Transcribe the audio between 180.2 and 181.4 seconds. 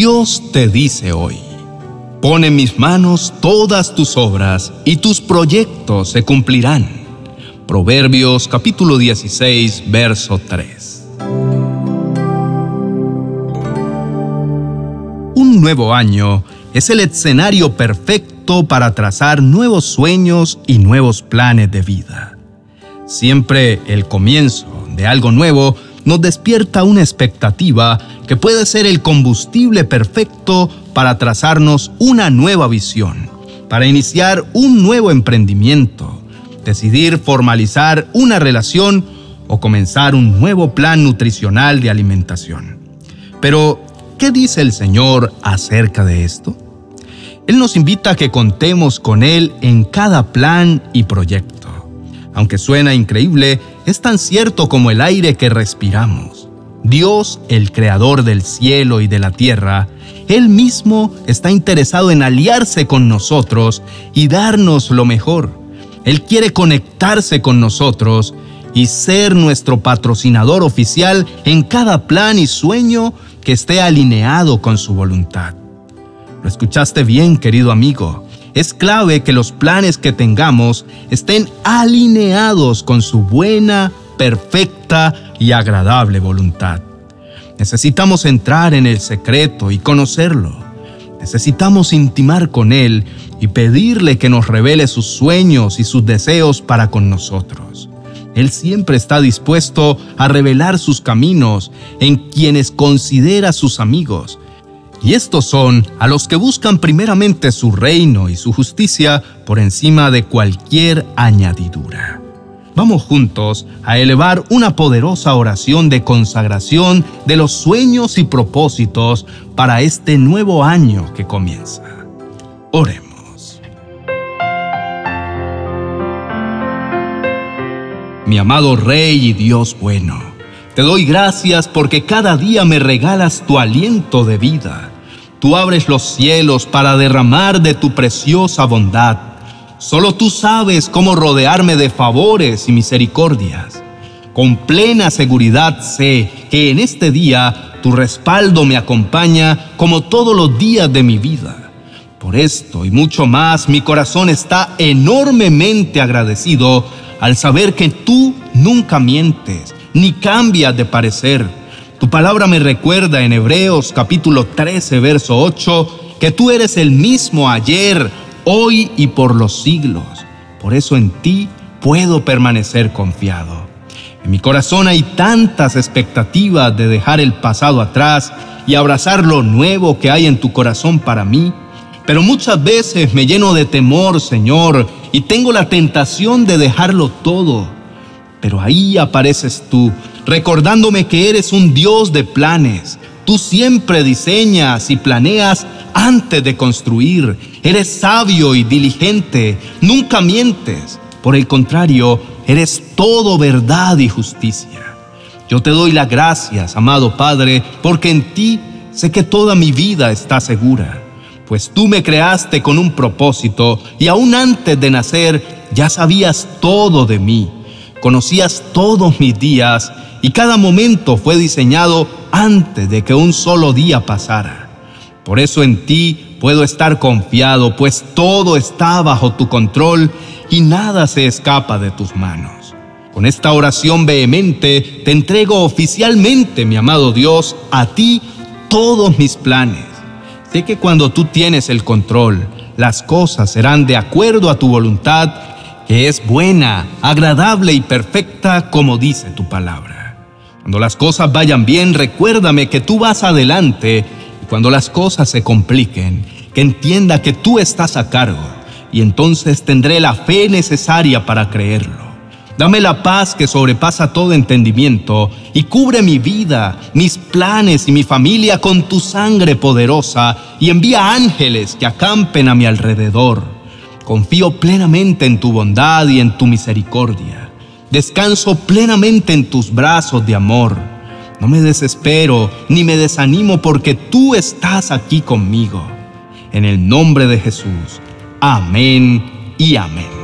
en tu corazón para